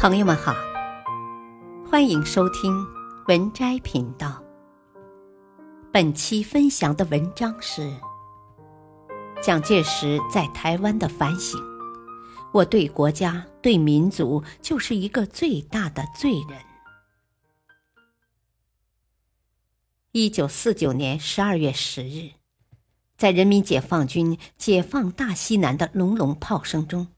[0.00, 0.54] 朋友们好，
[1.90, 2.72] 欢迎收听
[3.26, 4.40] 文摘频道。
[5.92, 7.92] 本期分享的文章是
[9.42, 11.60] 蒋介石在台湾的反省。
[12.52, 16.60] 我对国家、对民族就是一个最大的罪人。
[20.12, 22.30] 一九四九年十二月十日，
[23.16, 27.08] 在人民解放军解放大西南的隆隆炮声中。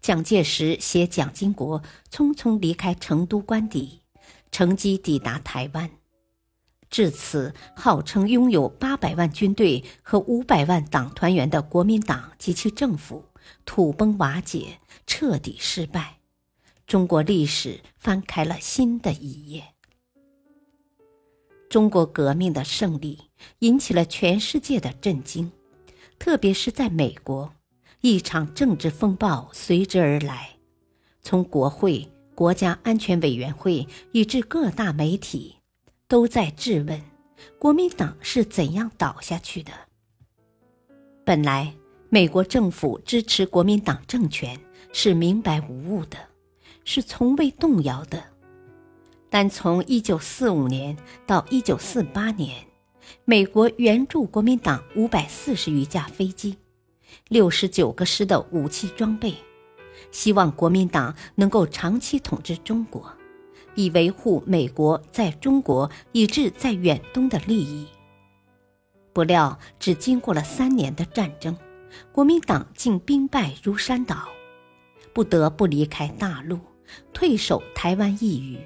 [0.00, 4.00] 蒋介石携蒋经国匆匆离开成都官邸，
[4.50, 5.90] 乘机抵达台湾。
[6.90, 13.26] 至此，号称拥有八百万军队和五百万党团员的国民党及其政府
[13.66, 16.18] 土崩瓦解，彻底失败。
[16.86, 19.74] 中国历史翻开了新的一页。
[21.68, 23.18] 中国革命的胜利
[23.58, 25.52] 引起了全世界的震惊，
[26.18, 27.52] 特别是在美国。
[28.00, 30.50] 一场政治风暴随之而来，
[31.20, 35.56] 从国会、国家安全委员会以至各大媒体，
[36.06, 37.02] 都在质问
[37.58, 39.72] 国民党是怎样倒下去的。
[41.24, 41.74] 本来，
[42.08, 44.56] 美国政府支持国民党政权
[44.92, 46.16] 是明白无误的，
[46.84, 48.22] 是从未动摇的。
[49.28, 50.96] 但从1945年
[51.26, 52.64] 到1948年，
[53.24, 56.56] 美国援助国民党540余架飞机。
[57.28, 59.34] 六十九个师的武器装备，
[60.10, 63.12] 希望国民党能够长期统治中国，
[63.74, 67.86] 以维护美国在中国以至在远东的利益。
[69.12, 71.56] 不料，只经过了三年的战争，
[72.12, 74.28] 国民党竟兵败如山倒，
[75.12, 76.60] 不得不离开大陆，
[77.12, 78.60] 退守台湾一隅。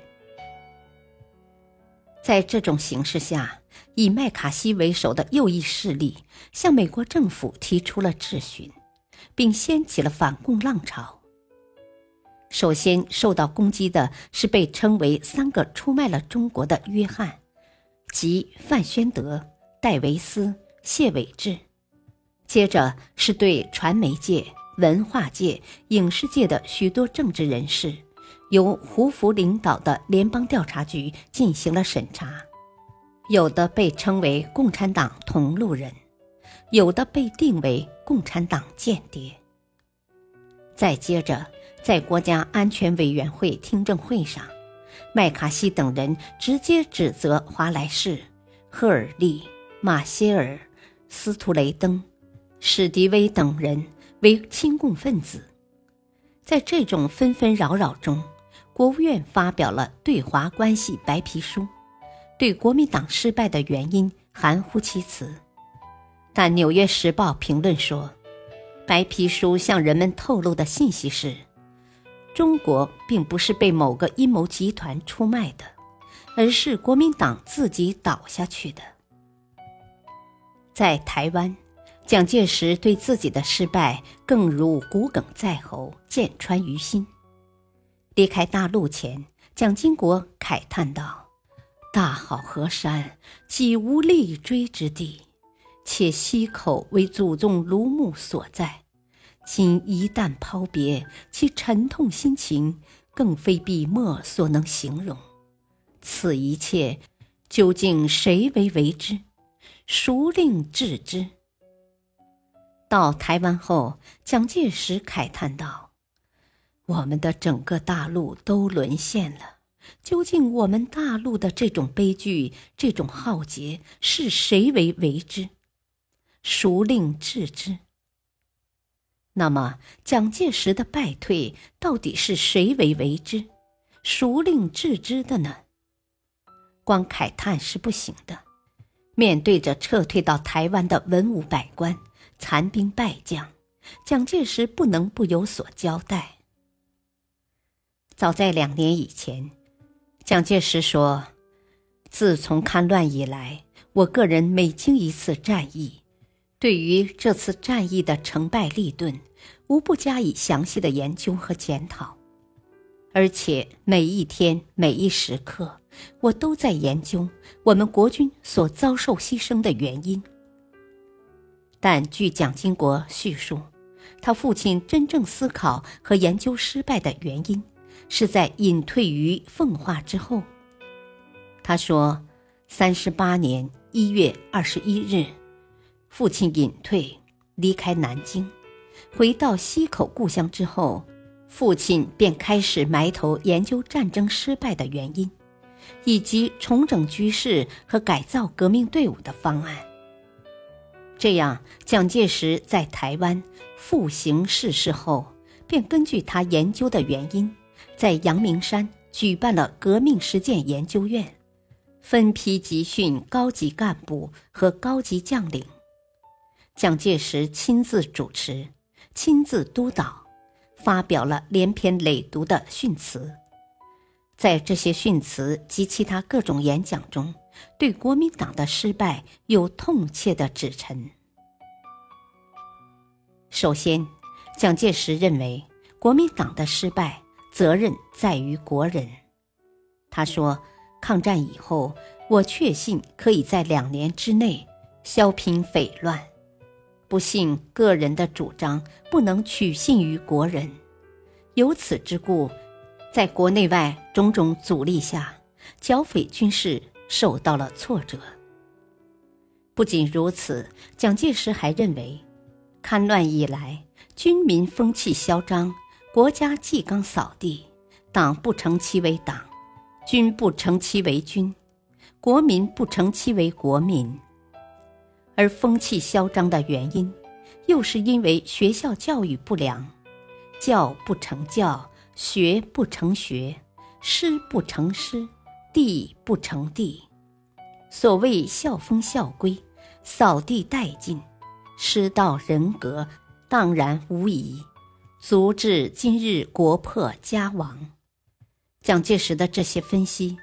[2.22, 3.61] 在这种形势下，
[3.94, 6.18] 以麦卡锡为首的右翼势力
[6.52, 8.70] 向美国政府提出了质询，
[9.34, 11.20] 并掀起了反共浪潮。
[12.48, 17.38] 首先受到攻击的是被称为“三个出卖了中国”的约翰，
[18.12, 19.42] 即范宣德、
[19.80, 21.56] 戴维斯、谢伟志；
[22.46, 24.44] 接着是对传媒界、
[24.76, 27.94] 文化界、影视界的许多政治人士。
[28.50, 32.34] 由胡佛领导的联邦调查局进行了审查，
[33.32, 35.90] 有的被称为共产党同路人，
[36.70, 39.34] 有的被定为共产党间谍。
[40.74, 41.46] 再接着，
[41.82, 44.44] 在国家安全委员会听证会上，
[45.14, 48.18] 麦卡锡等人直接指责华莱士、
[48.68, 49.42] 赫尔利、
[49.80, 50.60] 马歇尔、
[51.08, 52.04] 斯图雷登、
[52.60, 53.82] 史迪威等人
[54.20, 55.42] 为亲共分子。
[56.44, 58.22] 在这种纷纷扰扰中，
[58.74, 61.66] 国务院发表了对华关系白皮书，
[62.42, 65.32] 对国民党失败的原因含糊其辞。
[66.32, 68.10] 但《纽约时报》评论说，
[68.84, 71.36] 白皮书向人们透露的信息是，
[72.34, 75.64] 中国并不是被某个阴谋集团出卖的，
[76.36, 78.82] 而是国民党自己倒下去的。
[80.74, 81.56] 在台湾，
[82.04, 87.06] 蒋介石对自己的失败更如骨鲠在喉，剑穿于心。
[88.16, 89.24] 离开大陆前，
[89.54, 91.21] 蒋经国慨叹道
[91.92, 95.20] ：“大好河山，几无立锥之地，
[95.84, 98.84] 且溪口为祖宗庐墓所在。
[99.44, 102.80] 今一旦抛别，其沉痛心情，
[103.12, 105.18] 更非笔墨所能形容。
[106.00, 106.98] 此一切，
[107.50, 109.20] 究竟谁为为之？
[109.86, 111.26] 孰令治之？”
[112.88, 115.90] 到台湾后，蒋介石慨叹道。
[116.86, 119.58] 我们的整个大陆都沦陷了，
[120.02, 125.48] 究竟我们大陆的这种悲剧、这种浩劫是谁为为之？
[126.42, 127.78] 孰令治之？
[129.34, 133.46] 那么，蒋介石的败退到底是谁为为之？
[134.02, 135.58] 孰令治之的呢？
[136.84, 138.40] 光慨叹是不行的。
[139.14, 141.96] 面对着撤退到台湾的文武百官、
[142.38, 143.52] 残兵败将，
[144.06, 146.38] 蒋介石不能不有所交代。
[148.16, 149.50] 早在两年以前，
[150.24, 151.24] 蒋介石说
[152.08, 156.00] ：“自从戡乱以来，我个人每经一次战役，
[156.60, 159.18] 对于这次战役的成败利钝，
[159.66, 162.16] 无不加以详细的研究和检讨，
[163.12, 165.80] 而且每一天每一时刻，
[166.20, 167.28] 我都在研究
[167.64, 170.22] 我们国军所遭受牺牲的原因。”
[171.80, 173.60] 但据蒋经国叙述，
[174.20, 177.60] 他父亲真正思考和研究失败的原因。
[178.08, 180.42] 是在隐退于奉化之后，
[181.62, 182.22] 他说
[182.68, 185.26] ：“三十八年一月二十一日，
[186.08, 187.18] 父亲隐退，
[187.54, 188.48] 离开南京，
[189.16, 191.04] 回到溪口故乡之后，
[191.46, 195.30] 父亲便开始埋头研究战争失败的原因，
[196.04, 199.76] 以及重整局势和改造革命队伍的方案。
[201.18, 203.42] 这样，蒋介石在台湾
[203.76, 205.26] 复行逝世后，
[205.66, 207.54] 便根据他研究的原因，
[208.02, 211.36] 在阳明山举办了革命实践研究院，
[212.00, 215.64] 分批集训高级干部和高级将领。
[216.74, 218.66] 蒋介石亲自主持，
[219.14, 220.20] 亲自督导，
[220.74, 223.36] 发表了连篇累牍的训词。
[224.36, 227.32] 在这些训词及其他各种演讲中，
[227.78, 231.08] 对国民党的失败有痛切的指陈。
[233.48, 234.04] 首先，
[234.58, 235.62] 蒋介石认为
[236.00, 237.21] 国民党的失败
[237.52, 239.06] 责任在于国人。
[240.10, 240.58] 他说
[241.00, 241.94] ：“抗战以后，
[242.28, 244.66] 我确信可以在两年之内
[245.04, 246.18] 消平匪乱。”
[247.06, 250.70] 不幸，个人的主张不能取信于国人，
[251.54, 252.50] 由此之故，
[253.12, 255.34] 在国内外种种阻力下，
[255.78, 258.18] 剿匪军事受到了挫折。
[259.74, 260.66] 不仅如此，
[260.96, 262.18] 蒋介石还认为，
[262.82, 263.84] 戡乱以来，
[264.16, 265.74] 军民风气嚣张，
[266.12, 267.64] 国家纪纲扫地，
[268.12, 269.40] 党不成其为党，
[270.06, 271.54] 军不成其为军，
[272.20, 274.20] 国民不成其为国民。
[275.36, 277.10] 而风气嚣张的原因，
[277.64, 279.88] 又是因为学校教育不良，
[280.60, 283.56] 教不成教，学不成学，
[284.02, 285.26] 师不成师，
[285.72, 287.02] 地不成地。
[287.88, 289.56] 所谓校风校规，
[290.02, 291.18] 扫地殆尽，
[291.78, 293.08] 师道人格
[293.48, 294.62] 荡然无疑，
[295.24, 297.92] 足至今日国破家亡。
[298.80, 300.36] 蒋介石的这些分析，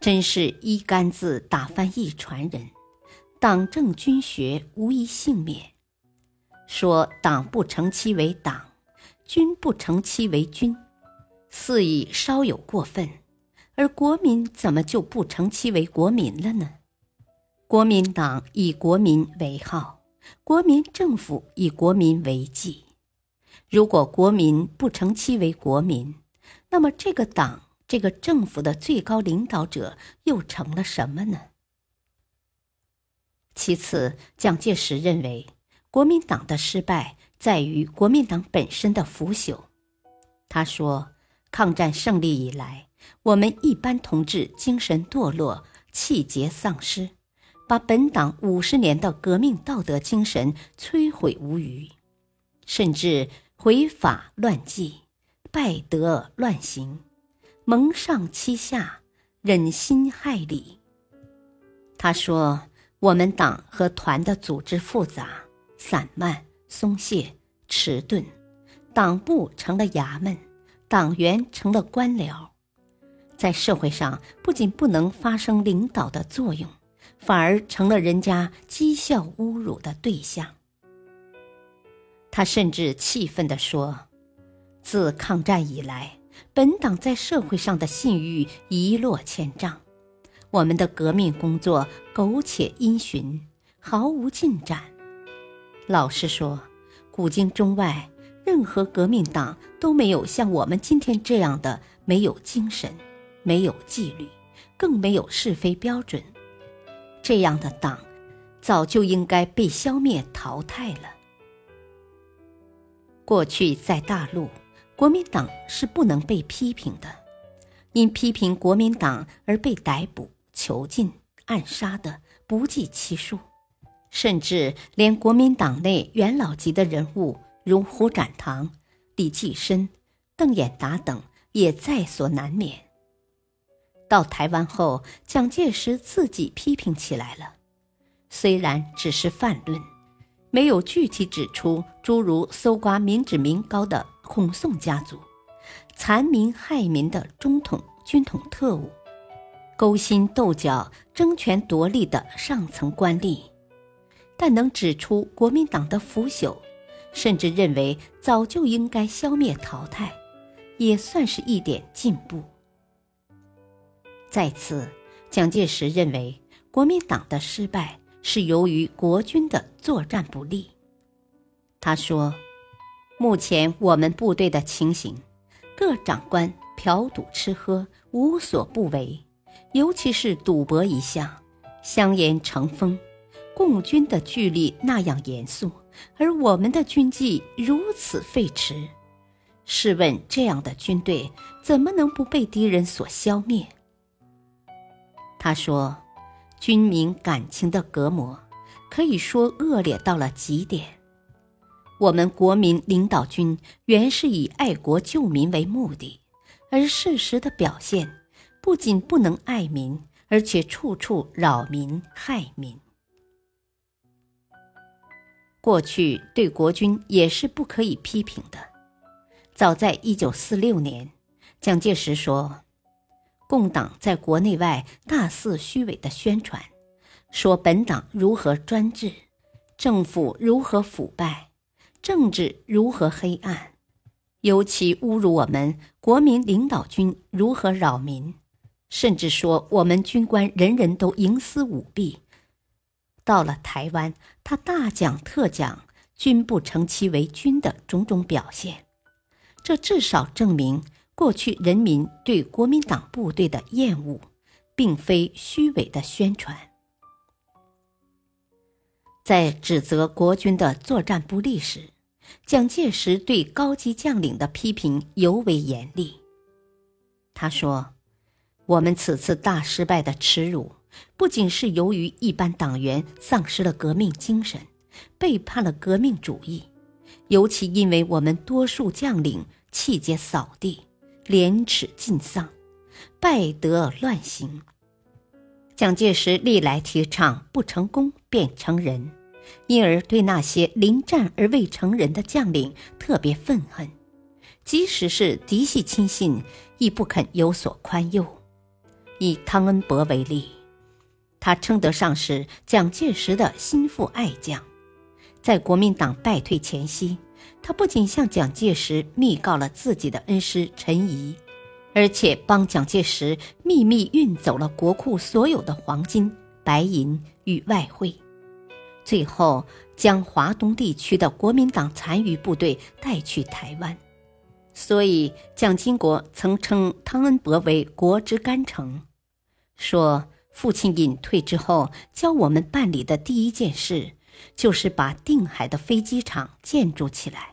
[0.00, 2.70] 真是一竿子打翻一船人。
[3.38, 5.72] 党政军学无一幸免。
[6.66, 8.70] 说党不成其为党，
[9.26, 10.74] 军不成其为军，
[11.50, 13.10] 似已稍有过分。
[13.74, 16.70] 而国民怎么就不成其为国民了呢？
[17.66, 20.00] 国民党以国民为号，
[20.42, 22.86] 国民政府以国民为纪。
[23.72, 26.14] 如果国民不成其为国民，
[26.68, 31.40] 那么这个党、这个政府的最高领导者又成了什么呢？
[33.54, 35.46] 其次，蒋介石认为，
[35.90, 39.60] 国民党的失败在于国民党本身的腐朽。
[40.50, 41.12] 他说
[41.50, 42.88] ：“抗战胜利以来，
[43.22, 47.08] 我们一般同志精神堕落，气节丧失，
[47.66, 51.88] 把本党五十年的革命道德精神摧毁无余，
[52.66, 53.30] 甚至
[53.64, 55.02] 毁法乱纪，
[55.52, 56.98] 败德乱行，
[57.64, 58.98] 蒙上欺下，
[59.40, 60.80] 忍心害理。”
[61.96, 62.60] 他说。
[62.98, 65.28] 我们党和团的组织复杂、
[65.76, 67.36] 散漫、松懈、
[67.66, 68.24] 迟钝，
[68.94, 70.36] 党部成了衙门，
[70.86, 72.48] 党员成了官僚，
[73.36, 76.70] 在社会上不仅不能发生领导的作用，
[77.18, 80.46] 反而成了人家讥笑侮辱的对象。
[82.32, 84.08] 他甚至气愤地说
[84.82, 86.18] ：“自抗战以来，
[86.54, 89.82] 本党在社会上的信誉一落千丈。”
[90.50, 93.46] 我们的革命工作苟且因循，
[93.78, 94.82] 毫无进展。
[95.86, 96.58] 老实说，
[97.10, 98.10] 古今中外，
[98.46, 102.90] 任何革命党都没有像我们今天这样的没有精神、
[103.42, 104.26] 没有纪律，
[104.78, 106.22] 更没有是非标准。
[107.22, 107.98] 这样的党，
[108.62, 111.21] 早就应该被消灭淘汰了。
[113.24, 114.48] 过去在大陆，
[114.96, 117.08] 国民党是不能被批评的，
[117.92, 120.30] 因批评国民党而被逮捕。
[120.54, 121.10] 囚禁、
[121.46, 123.38] 暗杀的不计其数，
[124.10, 128.70] 甚至连国民党内元老级的人物，如胡展堂、
[129.16, 129.88] 李济深、
[130.36, 132.80] 邓演达等，也在所难免。
[134.10, 137.54] 到台湾后，蒋介石自己批评起来了，
[138.28, 139.80] 虽然只是泛论，
[140.54, 145.18] 没有具体指出诸如搜刮民脂民膏的孔宋家族，
[145.96, 148.90] 残民害民的中统、军统特务。
[149.78, 153.38] 勾心斗角、争权夺利的上层官吏，
[154.36, 156.54] 但能指出国民党的腐朽，
[157.14, 160.12] 甚至认为早就应该消灭淘汰，
[160.76, 162.44] 也算是一点进步。
[164.28, 164.86] 再次，
[165.30, 166.38] 蒋介石认为
[166.70, 170.70] 国民党的失败是由于国军的作战不利。
[171.80, 172.32] 他说
[173.18, 175.16] ：“目前我们部队的情形，
[175.76, 179.18] 各长官嫖赌吃喝无所不为。”
[179.72, 181.28] 尤其是赌博一项，
[181.82, 182.98] 香烟成风，
[183.54, 185.70] 共军的纪律那样严肃，
[186.18, 188.86] 而我们的军纪如此废弛，
[189.64, 191.30] 试问，这样的军队
[191.62, 193.66] 怎么能不被敌人所消灭？
[195.38, 195.96] 他说
[196.62, 198.38] ：“军民感情的隔膜，
[198.88, 201.00] 可以说恶劣到了极点。
[201.98, 206.20] 我们国民领导军原是以爱国救民为目的，
[206.70, 208.08] 而事实的表现，
[208.62, 212.78] 不仅不能爱民，而且处处扰民害民。
[215.60, 218.58] 过去对国军也是不可以批评的。”
[219.52, 221.10] 早在一九四六年，
[221.60, 222.60] 蒋介石说
[223.52, 226.62] ：“共党在国内外大肆虚伪的宣传，
[227.30, 229.12] 说本党如何专制，
[229.76, 231.50] 政府如何腐败，
[232.00, 233.72] 政治如何黑暗，
[234.40, 238.32] 尤其侮辱我们国民领导军如何扰民，
[238.88, 242.20] 甚至说我们军官人人都营私舞弊。
[243.22, 245.82] 到了台湾，他大讲特讲
[246.16, 248.86] 军不成其为军的种种表现。”
[249.62, 250.82] 这至少证明，
[251.14, 254.20] 过去人民对国民党部队的厌恶，
[254.74, 256.56] 并非虚伪的宣传。
[259.24, 261.90] 在指责国军的作战不利时，
[262.44, 266.20] 蒋介石对高级将领的批评尤为严厉。
[267.34, 267.94] 他说
[268.66, 270.72] ：“我们此次大失败的耻辱，
[271.16, 274.60] 不仅是由于一般党员丧失了革命精神，
[275.18, 276.64] 背叛了革命主义。”
[277.28, 280.82] 尤其因为我们多数将领气节扫地，
[281.26, 282.48] 廉耻尽丧，
[283.20, 284.62] 败德乱行。
[285.76, 289.10] 蒋介石历来提倡不成功便成仁，
[289.66, 293.88] 因而对那些临战而未成仁的将领特别愤恨，
[294.64, 296.42] 即使是嫡系亲信，
[296.78, 298.26] 亦不肯有所宽宥。
[299.18, 300.48] 以汤恩伯为例，
[301.38, 304.60] 他称得上是蒋介石的心腹爱将。
[305.40, 307.16] 在国民党败退前夕，
[307.62, 311.34] 他不仅向蒋介石密告了自己的恩师陈仪，
[311.94, 316.30] 而且帮蒋介石秘密运走了国库所有的黄金、
[316.64, 318.12] 白银与外汇，
[319.04, 319.64] 最后
[319.96, 323.96] 将华东地区的国民党残余部队带去台湾。
[324.74, 329.02] 所以，蒋经国曾称汤恩伯为“国之干城”，
[329.76, 334.12] 说父亲隐退之后，教我们办理的第一件事。
[334.56, 337.51] 就是把定海的飞机场建筑起来。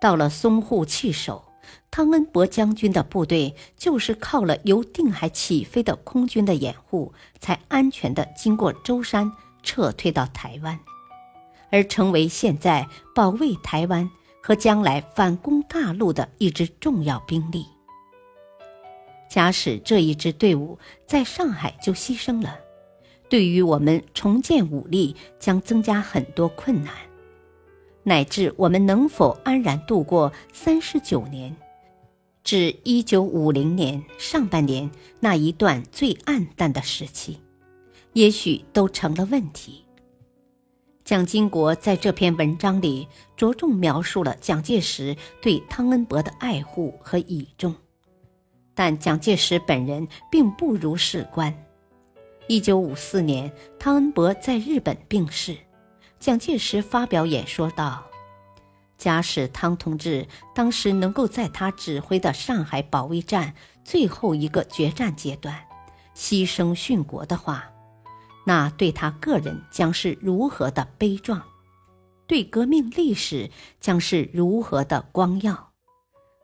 [0.00, 1.44] 到了淞沪弃守，
[1.90, 10.78] 汤恩伯将军的部队就是靠了由定海起飞的空军的掩护，才安全的经过舟山撤退到台湾，
[11.70, 14.08] 而成为现在保卫台湾
[14.42, 17.66] 和将来反攻大陆的一支重要兵力。
[19.28, 22.56] 假使这一支队伍在上海就牺牲了。
[23.28, 26.94] 对于我们重建武力将增加很多困难，
[28.08, 31.56] 乃至我们能否安然度过三十九年
[32.44, 37.40] 至一九五零年上半年那一段最暗淡的时期，
[38.12, 39.84] 也许都成了问题。
[41.04, 47.74] 蒋经国在这篇文章里着重描述了蒋介石对汤恩伯的爱护和倚重，
[48.72, 51.52] 但蒋介石本人并不如是观。
[52.46, 55.56] 一九五四年，汤恩伯在日本病逝，
[56.26, 58.04] 蒋介石发表演说道
[58.98, 63.54] ：“假使汤同志当时能够在他指挥的上海保卫战
[63.84, 65.56] 最后一个决战阶段
[66.16, 67.70] 牺牲殉国的话，
[68.44, 71.40] 那对他个人将是如何的悲壮，
[72.26, 75.70] 对革命历史将是如何的光耀。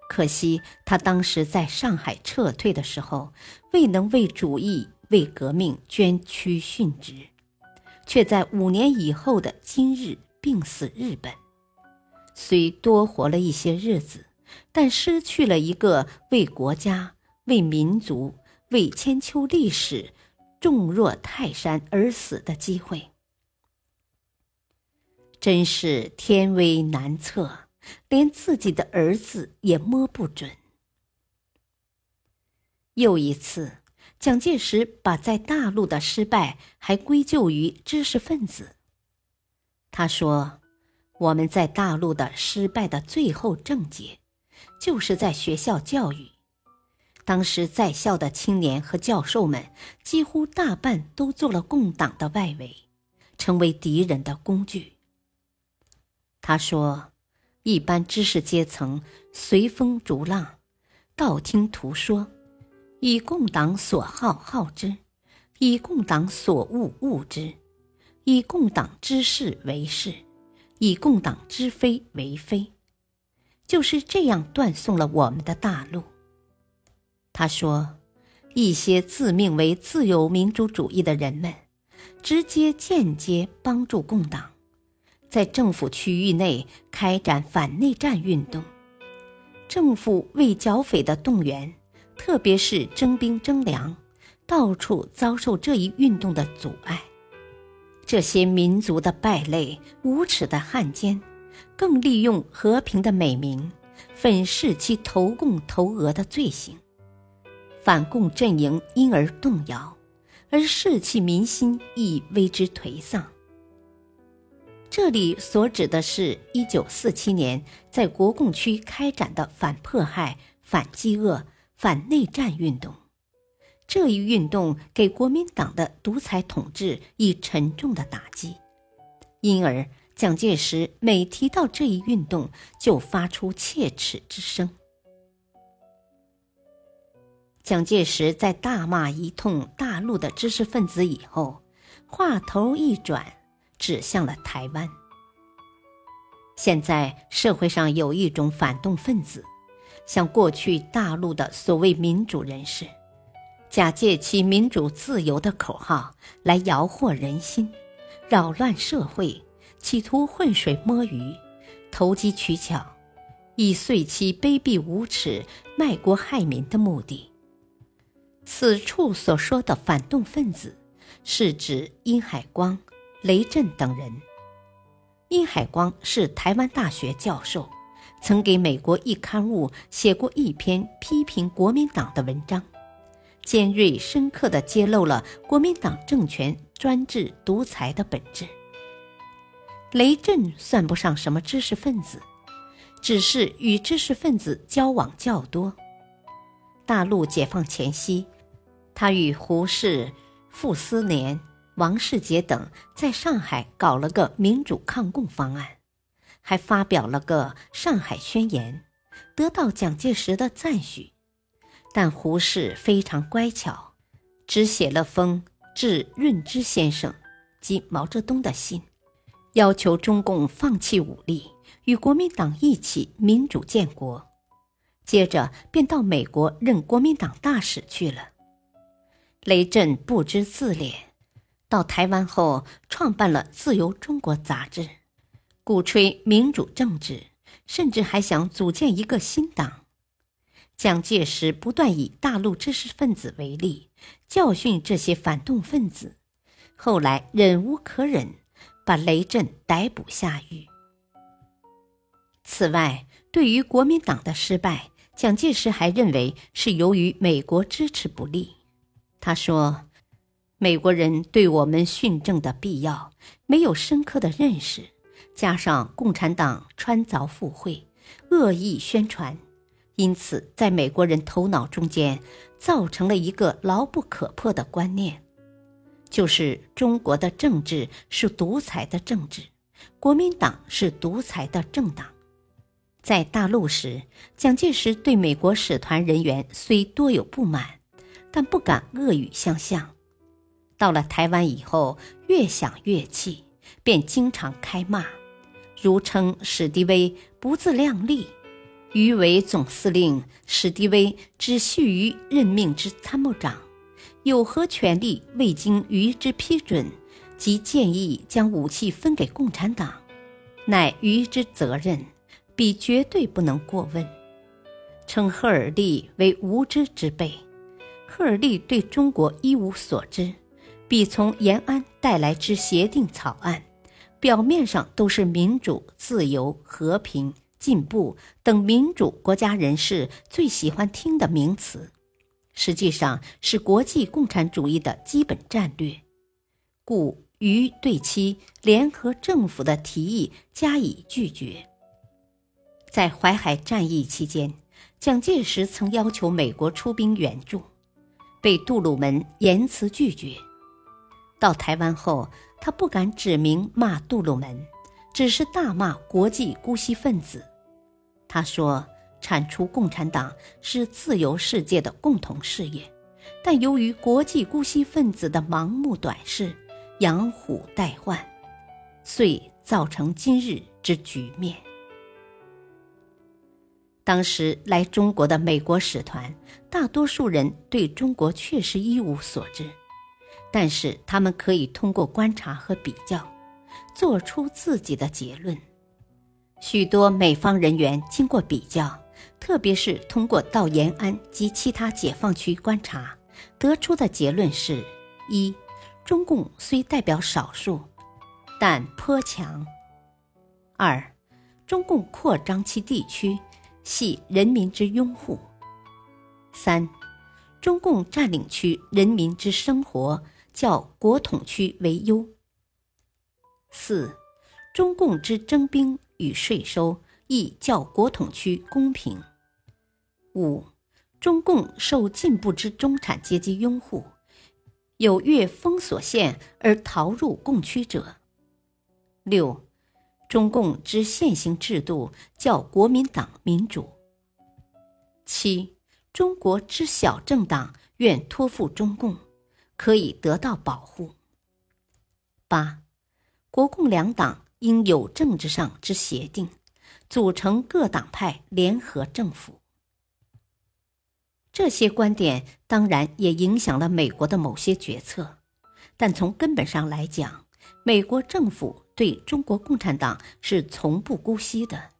[0.08, 3.32] 可惜他当时在上海撤退的时候，
[3.72, 7.28] 未能为主义。”为革命捐躯殉职，
[8.06, 11.32] 却在五年以后的今日病死日本。
[12.34, 14.26] 虽多活了一些日子，
[14.72, 18.34] 但失去了一个为国家、为民族、
[18.70, 20.12] 为千秋历史
[20.60, 23.10] 重若泰山而死的机会。
[25.38, 27.68] 真是天威难测，
[28.08, 30.50] 连自己的儿子也摸不准。
[32.94, 33.81] 又一次。
[34.22, 38.76] 蒋介石把在大陆的失败还归咎于知识分子。
[39.90, 40.60] 他说
[41.18, 44.20] ：“我们在大陆的失败的最后症结，
[44.80, 46.28] 就是在学校教育。
[47.24, 49.72] 当时在校的青年和教授们，
[50.04, 52.76] 几乎大半都做了共党的外围，
[53.36, 54.92] 成为敌人的工具。”
[56.40, 57.10] 他说
[57.64, 59.02] ：“一般知识阶层
[59.32, 60.58] 随风逐浪，
[61.16, 62.30] 道听途说。”
[63.04, 64.96] 以共党所好好之，
[65.58, 67.52] 以共党所恶恶之，
[68.22, 70.14] 以共党之事为事，
[70.78, 72.70] 以共党之非为非，
[73.66, 76.04] 就是这样断送了我们的大陆。
[77.32, 77.96] 他说，
[78.54, 81.52] 一些自命为自由民主主义的人们，
[82.22, 84.52] 直接间接帮助共党，
[85.28, 88.62] 在政府区域内开展反内战运动。
[89.66, 91.74] 政府为剿匪的动员，
[92.16, 93.96] 特别是征兵征粮，
[94.46, 97.02] 到处遭受这一运动的阻碍。
[98.04, 101.20] 这些民族的败类、无耻的汉奸，
[101.76, 103.72] 更利用和平的美名，
[104.14, 106.76] 粉饰其投共投俄的罪行，
[107.82, 109.96] 反共阵营因而动摇，
[110.50, 113.26] 而士气民心亦为之颓丧。
[114.90, 121.46] 这里所指的是1947年在国共区开展的反迫害、反饥饿、
[121.82, 122.94] 反内战运动。
[123.88, 128.54] 这一运动给国民党的独裁统治以沉重的打击，
[129.40, 129.84] 因而
[130.14, 132.48] 蒋介石每提到这一运动，
[132.80, 134.70] 就发出切齿之声。
[137.64, 141.64] 蒋介石在大骂一通大陆的知识分子以后，
[142.06, 143.26] 话头一转，
[143.76, 144.88] 指向了台湾。
[146.56, 149.44] 现在社会上有一种反动分子，
[150.06, 152.86] 像过去大陆的所谓民主人士。
[153.70, 157.72] 假借其民主自由的口号来摇惑人心，
[158.28, 159.42] 扰乱社会，
[159.78, 161.34] 企图浑水摸鱼，
[161.90, 162.84] 投机取巧，
[163.56, 165.44] 以遂其卑鄙无耻、
[165.78, 167.30] 卖国害民的目的。
[168.44, 170.76] 此处所说的反动分子，
[171.24, 172.78] 是指殷海光、
[173.22, 174.12] 雷震等人。
[175.28, 177.70] 殷海光是台湾大学教授，
[178.22, 182.62] 曾给美国一刊物写过一篇批评国民党的文章。
[183.44, 188.46] 尖锐深刻地揭露了国民党政权专制独裁的本质。
[189.90, 192.22] 雷震算不上什么知识分子，
[193.00, 195.74] 只是与知识分子交往较多。
[196.86, 198.26] 大陆解放前夕，
[198.94, 200.12] 他与胡适、
[200.48, 201.40] 傅斯年、
[201.74, 205.66] 王世杰等在上海搞了个民主抗共方案，
[206.42, 208.84] 还发表了个《上海宣言》，
[209.34, 211.12] 得到蒋介石的赞许。
[211.94, 213.94] 但胡适非常乖巧，
[214.46, 217.14] 只写了封致润之先生
[217.60, 218.82] 及毛泽东的信，
[219.54, 221.50] 要求中共放弃武力，
[221.84, 224.28] 与国民党一起民主建国。
[225.04, 228.30] 接着便到美国任国民党大使去了。
[229.42, 230.94] 雷震不知自怜，
[231.68, 234.88] 到台湾后创办了《自由中国》杂志，
[235.64, 237.26] 鼓吹民主政治，
[237.66, 239.84] 甚至还想组建一个新党。
[240.76, 243.90] 蒋介石不断以大陆知识分子为例，
[244.26, 246.16] 教训这些反动分子。
[246.74, 248.34] 后来忍无可忍，
[248.84, 250.66] 把雷震逮捕下狱。
[252.42, 258.56] 此外，对于国民党的失败，蒋介石还认为是由于美国支持不力。
[259.20, 259.84] 他说
[260.58, 263.12] ：“美国人对我们训政的必要
[263.46, 264.88] 没有深刻的认识，
[265.42, 267.88] 加上共产党穿凿附会，
[268.30, 269.36] 恶意宣传。”
[269.96, 272.20] 因此，在美国人头脑中间，
[272.56, 275.20] 造成了一个牢不可破的观念，
[276.08, 279.42] 就是中国的政治是独裁的政治，
[279.98, 282.06] 国民党是独裁的政党。
[283.02, 284.02] 在大陆时，
[284.36, 287.80] 蒋介石对美国使团人员虽多有不满，
[288.30, 289.88] 但不敢恶语相向；
[290.78, 293.42] 到了台湾以后，越想越气，
[293.82, 295.04] 便经常开骂，
[295.82, 298.28] 如称史迪威不自量力。
[298.92, 303.56] 余为总司令，史迪威只系于任命之参谋长，
[304.22, 306.86] 有何权利未经余之批准，
[307.36, 309.92] 即建议将武器分给共产党？
[310.66, 312.04] 乃余之责任，
[312.54, 314.06] 彼绝对不能过问。
[315.06, 317.32] 称赫尔利为无知之辈，
[318.06, 320.32] 赫尔利对中国一无所知，
[320.86, 323.62] 彼从延安带来之协定草案，
[324.22, 327.34] 表面上都是民主、自由、和平。
[327.58, 331.92] 进步等民主国家人士最喜欢听的名词，
[332.52, 335.94] 实际上是国际共产主义的基本战略。
[336.84, 341.68] 故于对其联合政府的提议加以拒绝。
[342.90, 344.52] 在淮海战役期间，
[344.98, 347.62] 蒋介石曾要求美国出兵援助，
[348.40, 350.34] 被杜鲁门严词拒绝。
[351.38, 352.28] 到台湾后，
[352.64, 354.56] 他不敢指名骂杜鲁门，
[355.12, 357.44] 只是大骂国际姑息分子。
[358.28, 358.86] 他说
[359.20, 362.88] ：“铲除共产党是自由世界的共同事业，
[363.42, 366.54] 但由于国际姑息分子的盲目短视、
[367.00, 368.16] 养虎待患，
[369.02, 371.56] 遂造成今日之局面。”
[374.04, 376.32] 当时来中国的美国使团，
[376.70, 379.68] 大多数人对中国确实一无所知，
[380.52, 383.26] 但是他们可以通过观察和比较，
[383.94, 385.56] 做出自己的结论。
[386.60, 388.96] 许多美方人员经过比较，
[389.40, 393.16] 特别是通过到延安及其他解放区观察，
[393.58, 394.84] 得出的结论是：
[395.30, 395.52] 一、
[396.04, 397.80] 中共虽代表少数，
[398.60, 399.64] 但颇强；
[400.76, 401.02] 二、
[401.66, 403.38] 中共扩张其地区。
[403.84, 405.36] 系人民之拥护。
[406.52, 406.88] 三，
[407.60, 412.28] 中共占领区人民之生活较国统区为优。
[413.70, 414.16] 四，
[414.74, 419.22] 中共之征兵与税收亦较国统区公平。
[420.34, 420.64] 五，
[421.20, 424.04] 中共受进步之中产阶级拥护，
[424.96, 428.16] 有越封锁线而逃入共区者。
[429.22, 429.64] 六。
[430.28, 433.90] 中共之现行制度较国民党民主。
[435.26, 435.76] 七，
[436.10, 439.14] 中国之小政党愿托付中共，
[439.82, 441.16] 可以得到保护。
[442.46, 442.82] 八，
[443.50, 446.48] 国共两党应有政治上之协定，
[447.10, 449.58] 组成各党派联合政府。
[451.52, 455.38] 这些观点当然也影响了美国的某些决策，
[455.96, 457.44] 但从根本上来讲，
[457.84, 458.84] 美国政府。
[458.94, 461.90] 对中国共产党是从不姑息的，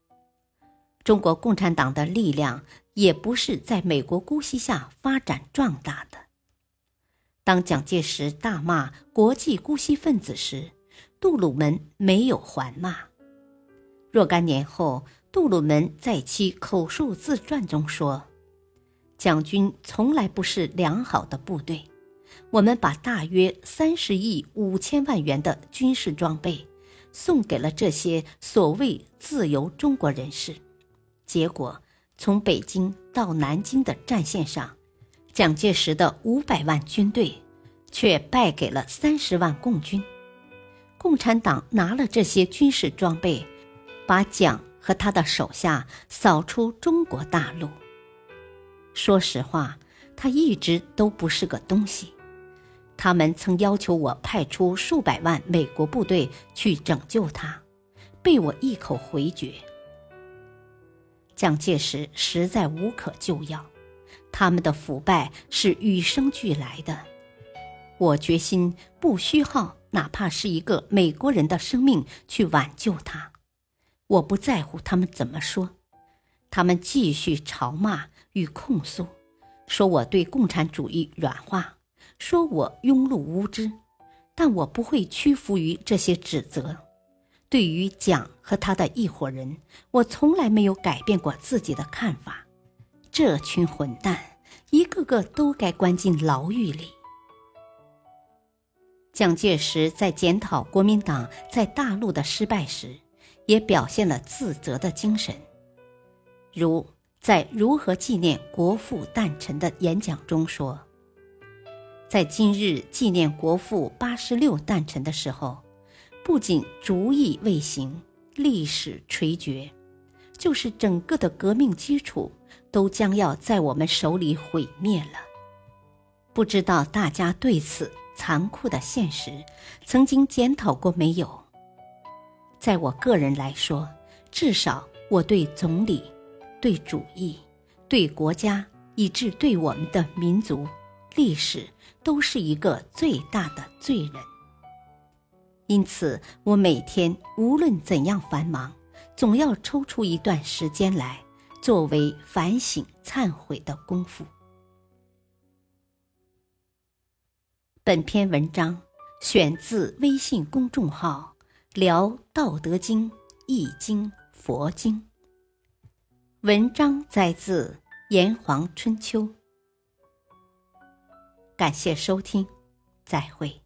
[1.02, 2.64] 中国共产党的力量
[2.94, 6.31] 也不是在美国姑息下发展壮大的。
[7.52, 10.70] 当蒋介石大骂国际姑息分子时，
[11.20, 12.96] 杜鲁门没有还骂。
[14.10, 18.22] 若干年后，杜鲁门在其口述自传中说
[19.18, 21.84] ：“蒋军从来不是良好的部队，
[22.50, 26.66] 我们把大约三十亿五千万元的军事装备。”
[27.12, 30.56] 送给了这些所谓自由中国人士，
[31.26, 31.82] 结果
[32.16, 34.74] 从北京到南京的战线上，
[35.34, 37.41] 蒋介石的五百万军队
[37.92, 40.02] 却败给了三十万共军。
[40.98, 43.46] 共产党拿了这些军事装备，
[44.06, 47.68] 把蒋和他的手下扫出中国大陆。
[48.94, 49.78] 说实话，
[50.16, 52.12] 他一直都不是个东西。
[52.96, 57.60] 他们曾要求我派出数百万美国部队去拯救他，
[58.22, 59.52] 被我一口回绝。
[61.34, 63.66] 蒋介石实在无可救药，
[64.30, 66.96] 他们的腐败是与生俱来的。
[68.02, 73.30] 我决心不虚耗哪怕是一个美国人的生命去挽救他。
[74.08, 75.70] 我不在乎他们怎么说，
[76.50, 79.06] 他们继续嘲骂与控诉，
[79.68, 81.76] 说我对共产主义软化。
[82.18, 83.70] 说我庸碌无知，
[84.34, 86.76] 但我不会屈服于这些指责。
[87.48, 89.58] 对于蒋和他的一伙人，
[89.92, 92.48] 我从来没有改变过自己的看法。
[93.12, 96.88] 这群混蛋，一个个都该关进牢狱里。
[99.12, 102.96] 蒋介石在检讨国民党在大陆的失败时，
[103.46, 105.34] 也表现了自责的精神，
[106.54, 106.86] 如
[107.20, 110.80] 在如何纪念国父诞辰的演讲中说。
[112.08, 115.58] 在今日纪念国父八十六诞辰的时候，
[116.24, 118.00] 不仅主意未行，
[118.34, 119.70] 历史垂绝，
[120.38, 122.32] 就是整个的革命基础
[122.70, 125.18] 都将要在我们手里毁灭了。
[126.32, 127.90] 不知道大家对此
[128.22, 129.44] 残酷的现实
[129.84, 131.42] 曾经检讨过没有？
[132.60, 133.88] 在我个人来说，
[134.30, 136.04] 至少我对总理、
[136.60, 137.36] 对主义、
[137.88, 140.68] 对国家，以致对我们的民族
[141.16, 141.68] 历史。
[142.04, 144.14] 都是一个最大的罪人，
[145.68, 148.72] 因此我每天无论怎样繁忙，
[149.16, 151.20] 总要抽出一段时间来
[151.60, 154.24] 作为反省忏悔的功夫。
[157.84, 158.80] 本篇文章
[159.20, 161.34] 选自微信公众号
[161.74, 163.10] “聊道德经、
[163.48, 165.04] 易经、佛经”，
[166.42, 167.76] 文章摘自
[168.14, 169.22] 《炎黄春秋》。
[171.56, 172.46] 感谢收听，
[173.04, 173.61] 再会。